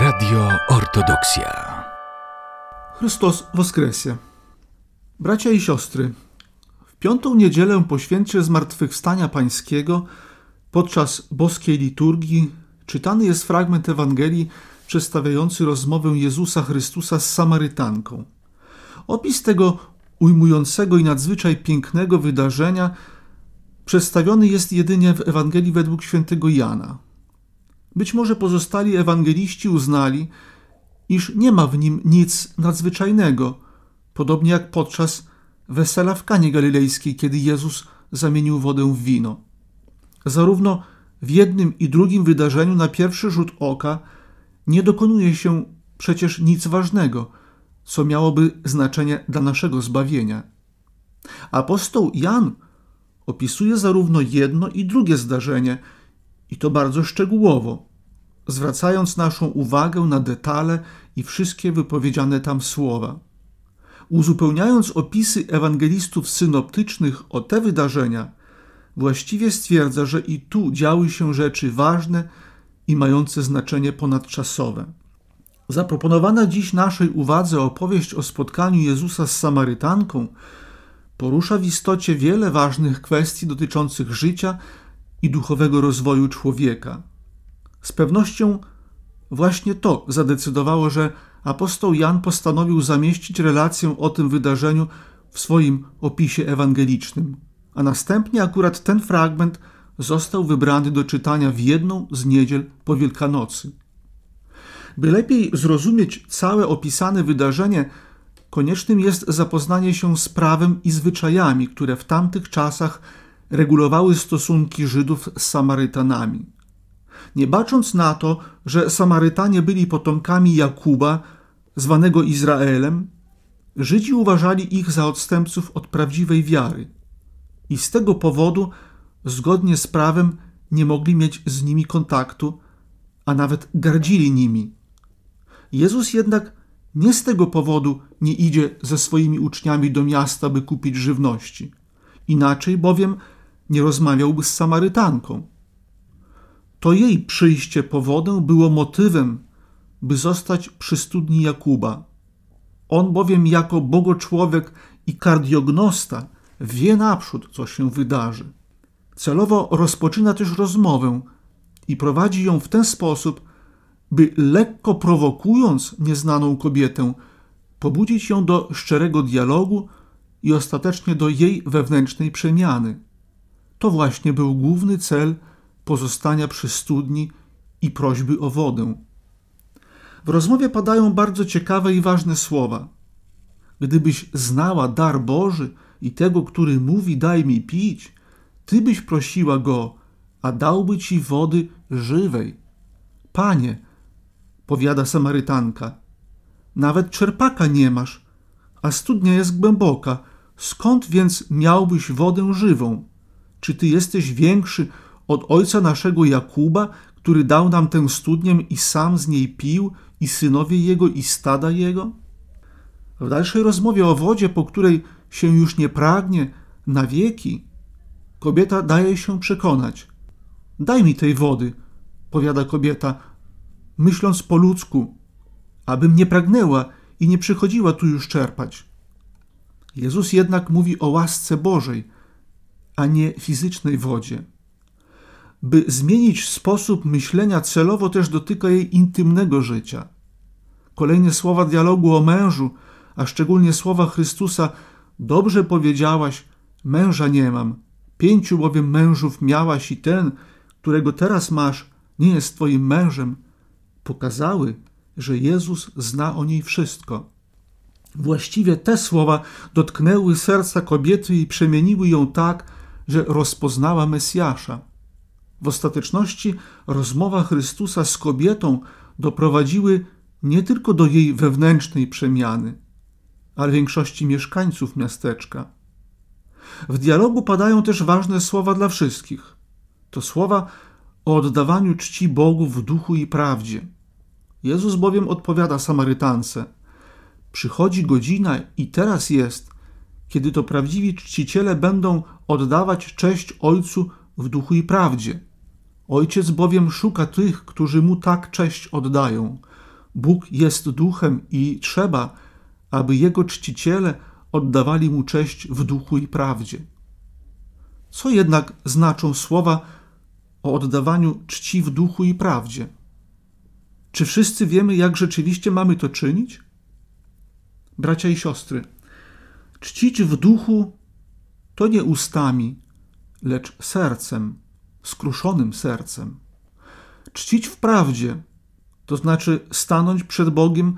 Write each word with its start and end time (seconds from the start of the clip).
Radio 0.00 0.48
Ortodoksja. 0.68 1.84
Chrystus 2.98 3.44
Woskresie. 3.54 4.16
Bracia 5.20 5.50
i 5.50 5.60
siostry, 5.60 6.12
w 6.86 6.96
piątą 6.96 7.34
niedzielę 7.34 7.84
po 7.88 7.98
święcie 7.98 8.42
Zmartwychwstania 8.42 9.28
Pańskiego 9.28 10.06
podczas 10.70 11.28
boskiej 11.30 11.78
liturgii 11.78 12.50
czytany 12.86 13.24
jest 13.24 13.44
fragment 13.44 13.88
Ewangelii 13.88 14.48
przedstawiający 14.86 15.64
rozmowę 15.64 16.08
Jezusa 16.08 16.62
Chrystusa 16.62 17.20
z 17.20 17.34
Samarytanką. 17.34 18.24
Opis 19.06 19.42
tego 19.42 19.78
ujmującego 20.18 20.96
i 20.96 21.04
nadzwyczaj 21.04 21.56
pięknego 21.56 22.18
wydarzenia 22.18 22.90
przedstawiony 23.84 24.46
jest 24.46 24.72
jedynie 24.72 25.14
w 25.14 25.28
Ewangelii 25.28 25.72
według 25.72 26.02
świętego 26.02 26.48
Jana. 26.48 27.07
Być 27.98 28.14
może 28.14 28.36
pozostali 28.36 28.96
ewangeliści 28.96 29.68
uznali, 29.68 30.28
iż 31.08 31.34
nie 31.34 31.52
ma 31.52 31.66
w 31.66 31.78
nim 31.78 32.00
nic 32.04 32.54
nadzwyczajnego, 32.58 33.58
podobnie 34.14 34.50
jak 34.50 34.70
podczas 34.70 35.26
wesela 35.68 36.14
w 36.14 36.24
Kanie 36.24 36.52
Galilejskiej, 36.52 37.16
kiedy 37.16 37.38
Jezus 37.38 37.84
zamienił 38.12 38.58
wodę 38.58 38.92
w 38.92 39.02
wino. 39.02 39.40
Zarówno 40.26 40.82
w 41.22 41.30
jednym 41.30 41.78
i 41.78 41.88
drugim 41.88 42.24
wydarzeniu 42.24 42.74
na 42.74 42.88
pierwszy 42.88 43.30
rzut 43.30 43.52
oka 43.58 43.98
nie 44.66 44.82
dokonuje 44.82 45.34
się 45.34 45.64
przecież 45.98 46.40
nic 46.40 46.66
ważnego, 46.66 47.30
co 47.84 48.04
miałoby 48.04 48.50
znaczenie 48.64 49.24
dla 49.28 49.40
naszego 49.40 49.82
zbawienia. 49.82 50.42
Apostoł 51.50 52.10
Jan 52.14 52.54
opisuje 53.26 53.76
zarówno 53.76 54.20
jedno 54.20 54.68
i 54.68 54.84
drugie 54.84 55.16
zdarzenie, 55.16 55.78
i 56.50 56.56
to 56.56 56.70
bardzo 56.70 57.04
szczegółowo 57.04 57.87
zwracając 58.48 59.16
naszą 59.16 59.46
uwagę 59.46 60.00
na 60.00 60.20
detale 60.20 60.78
i 61.16 61.22
wszystkie 61.22 61.72
wypowiedziane 61.72 62.40
tam 62.40 62.60
słowa. 62.60 63.18
Uzupełniając 64.08 64.90
opisy 64.90 65.44
ewangelistów 65.48 66.28
synoptycznych 66.28 67.22
o 67.30 67.40
te 67.40 67.60
wydarzenia, 67.60 68.30
właściwie 68.96 69.50
stwierdza, 69.50 70.06
że 70.06 70.20
i 70.20 70.40
tu 70.40 70.72
działy 70.72 71.10
się 71.10 71.34
rzeczy 71.34 71.72
ważne 71.72 72.28
i 72.86 72.96
mające 72.96 73.42
znaczenie 73.42 73.92
ponadczasowe. 73.92 74.84
Zaproponowana 75.68 76.46
dziś 76.46 76.72
naszej 76.72 77.10
uwadze 77.10 77.60
opowieść 77.60 78.14
o 78.14 78.22
spotkaniu 78.22 78.80
Jezusa 78.80 79.26
z 79.26 79.36
Samarytanką 79.36 80.26
porusza 81.16 81.58
w 81.58 81.64
istocie 81.64 82.14
wiele 82.14 82.50
ważnych 82.50 83.02
kwestii 83.02 83.46
dotyczących 83.46 84.12
życia 84.12 84.58
i 85.22 85.30
duchowego 85.30 85.80
rozwoju 85.80 86.28
człowieka. 86.28 87.02
Z 87.88 87.92
pewnością 87.92 88.58
właśnie 89.30 89.74
to 89.74 90.04
zadecydowało, 90.08 90.90
że 90.90 91.12
apostoł 91.44 91.94
Jan 91.94 92.20
postanowił 92.20 92.80
zamieścić 92.80 93.40
relację 93.40 93.98
o 93.98 94.10
tym 94.10 94.28
wydarzeniu 94.28 94.86
w 95.30 95.40
swoim 95.40 95.84
opisie 96.00 96.46
ewangelicznym, 96.46 97.36
a 97.74 97.82
następnie 97.82 98.42
akurat 98.42 98.82
ten 98.84 99.00
fragment 99.00 99.58
został 99.98 100.44
wybrany 100.44 100.90
do 100.90 101.04
czytania 101.04 101.50
w 101.50 101.60
jedną 101.60 102.06
z 102.10 102.26
niedziel 102.26 102.64
po 102.84 102.96
Wielkanocy. 102.96 103.72
By 104.98 105.10
lepiej 105.10 105.50
zrozumieć 105.52 106.24
całe 106.28 106.66
opisane 106.66 107.24
wydarzenie, 107.24 107.90
koniecznym 108.50 109.00
jest 109.00 109.24
zapoznanie 109.28 109.94
się 109.94 110.16
z 110.16 110.28
prawem 110.28 110.80
i 110.84 110.90
zwyczajami, 110.90 111.68
które 111.68 111.96
w 111.96 112.04
tamtych 112.04 112.50
czasach 112.50 113.00
regulowały 113.50 114.14
stosunki 114.14 114.86
Żydów 114.86 115.28
z 115.38 115.42
Samarytanami. 115.42 116.57
Nie 117.36 117.46
bacząc 117.46 117.94
na 117.94 118.14
to, 118.14 118.38
że 118.66 118.90
Samarytanie 118.90 119.62
byli 119.62 119.86
potomkami 119.86 120.56
Jakuba, 120.56 121.22
zwanego 121.76 122.22
Izraelem, 122.22 123.10
Żydzi 123.78 124.12
uważali 124.12 124.78
ich 124.78 124.90
za 124.90 125.06
odstępców 125.06 125.70
od 125.74 125.86
prawdziwej 125.86 126.44
wiary 126.44 126.90
i 127.70 127.78
z 127.78 127.90
tego 127.90 128.14
powodu, 128.14 128.70
zgodnie 129.24 129.76
z 129.76 129.86
prawem, 129.86 130.36
nie 130.70 130.86
mogli 130.86 131.16
mieć 131.16 131.42
z 131.46 131.62
nimi 131.62 131.84
kontaktu, 131.84 132.58
a 133.26 133.34
nawet 133.34 133.68
gardzili 133.74 134.32
nimi. 134.32 134.72
Jezus 135.72 136.14
jednak 136.14 136.52
nie 136.94 137.12
z 137.12 137.24
tego 137.24 137.46
powodu 137.46 138.00
nie 138.20 138.32
idzie 138.32 138.70
ze 138.82 138.98
swoimi 138.98 139.38
uczniami 139.38 139.90
do 139.90 140.04
miasta, 140.04 140.48
by 140.50 140.62
kupić 140.62 140.96
żywności. 140.96 141.72
Inaczej 142.28 142.78
bowiem 142.78 143.16
nie 143.70 143.82
rozmawiałby 143.82 144.44
z 144.44 144.54
Samarytanką. 144.54 145.46
To 146.80 146.92
jej 146.92 147.18
przyjście 147.18 147.82
po 147.82 148.02
wodę 148.02 148.40
było 148.40 148.70
motywem, 148.70 149.38
by 150.02 150.16
zostać 150.16 150.68
przy 150.68 150.96
studni 150.96 151.42
Jakuba. 151.42 152.04
On 152.88 153.12
bowiem 153.12 153.46
jako 153.46 153.80
bogoczłowiek 153.80 154.72
i 155.06 155.16
kardiognosta 155.16 156.26
wie 156.60 156.96
naprzód, 156.96 157.48
co 157.52 157.66
się 157.66 157.90
wydarzy. 157.90 158.44
Celowo 159.16 159.68
rozpoczyna 159.70 160.34
też 160.34 160.58
rozmowę 160.58 161.20
i 161.88 161.96
prowadzi 161.96 162.44
ją 162.44 162.60
w 162.60 162.68
ten 162.68 162.84
sposób, 162.84 163.40
by 164.10 164.34
lekko 164.36 164.94
prowokując 164.94 165.96
nieznaną 165.98 166.56
kobietę, 166.56 167.12
pobudzić 167.78 168.30
ją 168.30 168.44
do 168.44 168.68
szczerego 168.72 169.22
dialogu 169.22 169.88
i 170.42 170.52
ostatecznie 170.52 171.14
do 171.14 171.28
jej 171.28 171.62
wewnętrznej 171.66 172.30
przemiany. 172.30 172.98
To 173.78 173.90
właśnie 173.90 174.32
był 174.32 174.54
główny 174.54 174.98
cel 174.98 175.34
pozostania 175.88 176.48
przy 176.48 176.68
studni 176.68 177.30
i 177.82 177.90
prośby 177.90 178.40
o 178.40 178.50
wodę. 178.50 178.94
W 180.24 180.28
rozmowie 180.28 180.68
padają 180.68 181.12
bardzo 181.12 181.44
ciekawe 181.44 181.94
i 181.94 182.00
ważne 182.00 182.36
słowa. 182.36 182.88
Gdybyś 183.80 184.30
znała 184.32 184.88
dar 184.88 185.20
Boży 185.20 185.74
i 186.02 186.10
tego, 186.10 186.42
który 186.42 186.80
mówi 186.80 187.16
daj 187.16 187.44
mi 187.44 187.60
pić, 187.60 188.12
ty 188.66 188.82
byś 188.82 189.00
prosiła 189.00 189.58
go, 189.58 189.94
a 190.42 190.52
dałby 190.52 190.98
ci 190.98 191.20
wody 191.20 191.68
żywej. 191.90 192.56
Panie, 193.32 193.78
powiada 194.66 195.04
Samarytanka, 195.04 195.94
nawet 196.76 197.10
czerpaka 197.10 197.66
nie 197.66 197.90
masz, 197.90 198.24
a 198.82 198.90
studnia 198.90 199.34
jest 199.34 199.60
głęboka. 199.60 200.18
Skąd 200.56 201.10
więc 201.10 201.50
miałbyś 201.50 202.12
wodę 202.12 202.54
żywą? 202.54 203.04
Czy 203.60 203.74
ty 203.74 203.86
jesteś 203.86 204.32
większy 204.32 204.88
od 205.28 205.44
ojca 205.48 205.80
naszego 205.80 206.24
Jakuba, 206.24 206.88
który 207.16 207.44
dał 207.44 207.68
nam 207.68 207.88
tę 207.88 208.08
studnię 208.08 208.52
i 208.70 208.76
sam 208.76 209.18
z 209.18 209.28
niej 209.28 209.48
pił, 209.48 209.92
i 210.20 210.28
synowie 210.28 210.78
jego, 210.78 211.08
i 211.08 211.22
stada 211.22 211.70
jego? 211.70 212.12
W 213.20 213.28
dalszej 213.28 213.62
rozmowie 213.62 214.06
o 214.06 214.14
wodzie, 214.14 214.48
po 214.48 214.64
której 214.64 215.02
się 215.30 215.46
już 215.46 215.78
nie 215.78 215.88
pragnie 215.88 216.50
na 216.86 217.06
wieki, 217.06 217.64
kobieta 218.38 218.82
daje 218.82 219.16
się 219.16 219.40
przekonać. 219.40 220.08
Daj 220.80 221.04
mi 221.04 221.14
tej 221.14 221.34
wody, 221.34 221.72
powiada 222.30 222.64
kobieta, 222.64 223.18
myśląc 223.98 224.42
po 224.42 224.56
ludzku, 224.56 225.14
abym 225.86 226.16
nie 226.16 226.26
pragnęła 226.26 226.84
i 227.20 227.28
nie 227.28 227.38
przychodziła 227.38 227.92
tu 227.92 228.06
już 228.06 228.28
czerpać. 228.28 228.84
Jezus 229.96 230.32
jednak 230.32 230.70
mówi 230.70 230.98
o 230.98 231.08
łasce 231.08 231.56
Bożej, 231.56 232.08
a 232.96 233.06
nie 233.06 233.32
fizycznej 233.32 233.98
wodzie. 233.98 234.42
By 235.62 235.84
zmienić 235.86 236.48
sposób 236.48 237.04
myślenia, 237.04 237.60
celowo 237.60 238.08
też 238.08 238.28
dotyka 238.28 238.68
jej 238.68 238.96
intymnego 238.96 239.62
życia. 239.62 240.08
Kolejne 240.94 241.32
słowa 241.32 241.64
dialogu 241.64 242.16
o 242.16 242.22
mężu, 242.22 242.70
a 243.16 243.26
szczególnie 243.26 243.72
słowa 243.72 244.06
Chrystusa: 244.06 244.72
Dobrze 245.18 245.64
powiedziałaś, 245.64 246.44
męża 246.84 247.28
nie 247.28 247.50
mam. 247.50 247.74
Pięciu 248.18 248.58
bowiem 248.58 248.90
mężów 248.90 249.42
miałaś 249.42 249.92
i 249.92 249.96
ten, 249.96 250.30
którego 250.82 251.12
teraz 251.12 251.50
masz, 251.50 251.90
nie 252.18 252.34
jest 252.34 252.54
twoim 252.54 252.86
mężem. 252.86 253.36
Pokazały, 254.04 254.74
że 255.16 255.38
Jezus 255.38 255.90
zna 255.96 256.36
o 256.36 256.44
niej 256.44 256.62
wszystko. 256.62 257.30
Właściwie 258.14 258.76
te 258.76 258.98
słowa 258.98 259.42
dotknęły 259.74 260.36
serca 260.36 260.80
kobiety 260.80 261.36
i 261.36 261.46
przemieniły 261.46 262.08
ją 262.08 262.26
tak, 262.26 262.64
że 263.08 263.24
rozpoznała 263.24 264.06
Mesjasza. 264.06 264.87
W 265.62 265.68
ostateczności 265.68 266.54
rozmowa 266.86 267.42
Chrystusa 267.44 268.04
z 268.04 268.18
kobietą 268.18 268.80
doprowadziły 269.18 270.06
nie 270.42 270.62
tylko 270.62 270.94
do 270.94 271.06
jej 271.06 271.34
wewnętrznej 271.34 272.06
przemiany, 272.06 272.78
ale 273.56 273.72
większości 273.72 274.26
mieszkańców 274.26 274.96
miasteczka. 274.96 275.70
W 276.88 276.98
dialogu 276.98 277.42
padają 277.42 277.82
też 277.82 278.02
ważne 278.02 278.40
słowa 278.40 278.74
dla 278.74 278.88
wszystkich. 278.88 279.56
To 280.10 280.20
słowa 280.20 280.66
o 281.24 281.36
oddawaniu 281.36 281.94
czci 281.94 282.28
Bogu 282.28 282.66
w 282.66 282.82
duchu 282.82 283.14
i 283.14 283.26
prawdzie. 283.26 283.86
Jezus 284.62 284.94
bowiem 284.94 285.28
odpowiada 285.28 285.78
Samarytance: 285.78 286.64
Przychodzi 287.52 288.02
godzina 288.02 288.60
i 288.76 288.86
teraz 288.86 289.30
jest, 289.30 289.70
kiedy 290.28 290.52
to 290.52 290.64
prawdziwi 290.64 291.14
czciciele 291.14 291.74
będą 291.74 292.22
oddawać 292.48 293.14
cześć 293.14 293.54
Ojcu 293.60 294.10
w 294.38 294.48
duchu 294.48 294.74
i 294.74 294.82
prawdzie. 294.82 295.47
Ojciec 296.08 296.50
bowiem 296.50 296.90
szuka 296.90 297.26
tych, 297.26 297.64
którzy 297.64 298.02
mu 298.02 298.16
tak 298.16 298.50
cześć 298.50 298.86
oddają. 298.86 299.58
Bóg 300.14 300.52
jest 300.52 300.90
duchem 300.90 301.40
i 301.50 301.80
trzeba, 301.82 302.36
aby 302.90 303.16
jego 303.16 303.44
czciciele 303.44 304.14
oddawali 304.52 305.10
mu 305.10 305.22
cześć 305.22 305.68
w 305.68 305.84
duchu 305.84 306.18
i 306.18 306.28
prawdzie. 306.28 306.78
Co 308.10 308.30
jednak 308.30 308.72
znaczą 308.84 309.34
słowa 309.34 309.86
o 310.62 310.74
oddawaniu 310.74 311.42
czci 311.46 311.82
w 311.82 311.90
duchu 311.90 312.24
i 312.24 312.34
prawdzie? 312.34 312.88
Czy 314.12 314.24
wszyscy 314.24 314.66
wiemy, 314.66 314.96
jak 314.96 315.16
rzeczywiście 315.16 315.70
mamy 315.70 315.96
to 315.96 316.08
czynić? 316.08 316.60
Bracia 317.98 318.28
i 318.28 318.36
siostry, 318.36 318.84
czcić 319.80 320.22
w 320.22 320.36
duchu 320.36 320.98
to 321.74 321.86
nie 321.86 322.04
ustami, 322.04 322.78
lecz 323.42 323.76
sercem, 323.82 324.58
skruszonym 325.02 325.72
sercem. 325.72 326.38
Czcić 327.32 327.66
w 327.66 327.76
prawdzie 327.76 328.42
to 329.06 329.16
znaczy 329.16 329.60
stanąć 329.72 330.24
przed 330.24 330.50
Bogiem 330.50 330.96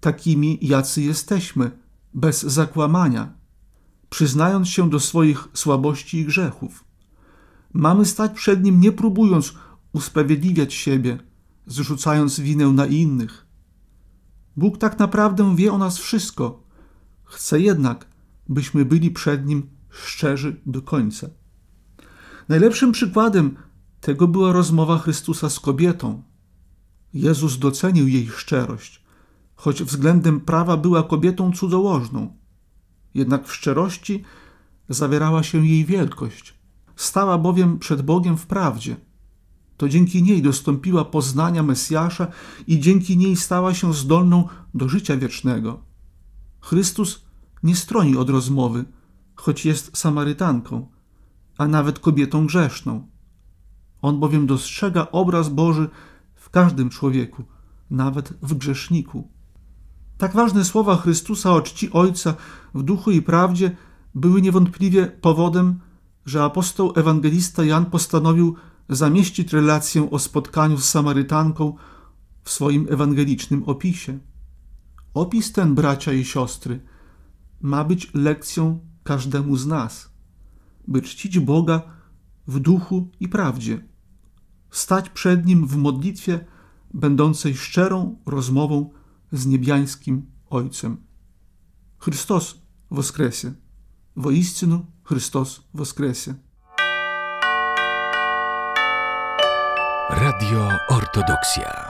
takimi, 0.00 0.58
jacy 0.62 1.02
jesteśmy, 1.02 1.70
bez 2.14 2.42
zakłamania, 2.42 3.32
przyznając 4.10 4.68
się 4.68 4.90
do 4.90 5.00
swoich 5.00 5.48
słabości 5.54 6.18
i 6.18 6.24
grzechów. 6.24 6.84
Mamy 7.72 8.06
stać 8.06 8.32
przed 8.32 8.64
Nim 8.64 8.80
nie 8.80 8.92
próbując 8.92 9.54
usprawiedliwiać 9.92 10.74
siebie, 10.74 11.18
zrzucając 11.66 12.40
winę 12.40 12.66
na 12.66 12.86
innych. 12.86 13.46
Bóg 14.56 14.78
tak 14.78 14.98
naprawdę 14.98 15.56
wie 15.56 15.72
o 15.72 15.78
nas 15.78 15.98
wszystko. 15.98 16.62
Chce 17.24 17.60
jednak, 17.60 18.06
byśmy 18.48 18.84
byli 18.84 19.10
przed 19.10 19.46
Nim 19.46 19.70
szczerzy 19.90 20.60
do 20.66 20.82
końca. 20.82 21.30
Najlepszym 22.50 22.92
przykładem 22.92 23.56
tego 24.00 24.28
była 24.28 24.52
rozmowa 24.52 24.98
Chrystusa 24.98 25.50
z 25.50 25.60
kobietą. 25.60 26.22
Jezus 27.14 27.58
docenił 27.58 28.08
jej 28.08 28.28
szczerość, 28.28 29.02
choć 29.54 29.82
względem 29.82 30.40
prawa 30.40 30.76
była 30.76 31.02
kobietą 31.02 31.52
cudzołożną. 31.52 32.36
Jednak 33.14 33.46
w 33.48 33.54
szczerości 33.54 34.24
zawierała 34.88 35.42
się 35.42 35.66
jej 35.66 35.84
wielkość. 35.84 36.54
Stała 36.96 37.38
bowiem 37.38 37.78
przed 37.78 38.02
Bogiem 38.02 38.36
w 38.36 38.46
prawdzie. 38.46 38.96
To 39.76 39.88
dzięki 39.88 40.22
niej 40.22 40.42
dostąpiła 40.42 41.04
poznania 41.04 41.62
Mesjasza 41.62 42.26
i 42.66 42.80
dzięki 42.80 43.16
niej 43.16 43.36
stała 43.36 43.74
się 43.74 43.94
zdolną 43.94 44.48
do 44.74 44.88
życia 44.88 45.16
wiecznego. 45.16 45.80
Chrystus 46.60 47.24
nie 47.62 47.76
stroni 47.76 48.16
od 48.16 48.30
rozmowy, 48.30 48.84
choć 49.34 49.66
jest 49.66 49.96
Samarytanką, 49.96 50.86
a 51.60 51.68
nawet 51.68 51.98
kobietą 51.98 52.46
grzeszną. 52.46 53.06
On 54.02 54.20
bowiem 54.20 54.46
dostrzega 54.46 55.06
obraz 55.12 55.48
Boży 55.48 55.88
w 56.34 56.50
każdym 56.50 56.90
człowieku, 56.90 57.44
nawet 57.90 58.32
w 58.42 58.54
grzeszniku. 58.54 59.28
Tak 60.18 60.32
ważne 60.32 60.64
słowa 60.64 60.96
Chrystusa 60.96 61.52
o 61.52 61.60
czci 61.60 61.92
Ojca 61.92 62.34
w 62.74 62.82
duchu 62.82 63.10
i 63.10 63.22
prawdzie 63.22 63.76
były 64.14 64.42
niewątpliwie 64.42 65.06
powodem, 65.06 65.80
że 66.26 66.44
apostoł 66.44 66.92
ewangelista 66.96 67.64
Jan 67.64 67.86
postanowił 67.86 68.56
zamieścić 68.88 69.52
relację 69.52 70.10
o 70.10 70.18
spotkaniu 70.18 70.78
z 70.78 70.84
Samarytanką 70.84 71.74
w 72.42 72.50
swoim 72.50 72.86
ewangelicznym 72.90 73.64
opisie. 73.64 74.18
Opis 75.14 75.52
ten, 75.52 75.74
bracia 75.74 76.12
i 76.12 76.24
siostry, 76.24 76.80
ma 77.60 77.84
być 77.84 78.10
lekcją 78.14 78.80
każdemu 79.02 79.56
z 79.56 79.66
nas, 79.66 80.09
by 80.89 81.01
czcić 81.01 81.39
Boga 81.39 81.81
w 82.47 82.59
duchu 82.59 83.09
i 83.19 83.27
prawdzie, 83.27 83.83
stać 84.71 85.09
przed 85.09 85.45
Nim 85.45 85.67
w 85.67 85.75
modlitwie 85.75 86.45
będącej 86.93 87.55
szczerą 87.55 88.17
rozmową 88.25 88.89
z 89.31 89.45
niebiańskim 89.45 90.25
Ojcem. 90.49 90.97
Chrystus 91.97 92.61
воскресе! 92.89 93.53
Воистину 94.15 94.85
Христос 95.03 95.63
воскресе! 95.73 96.35
Radio 100.09 100.69
Ortodoksja. 100.89 101.88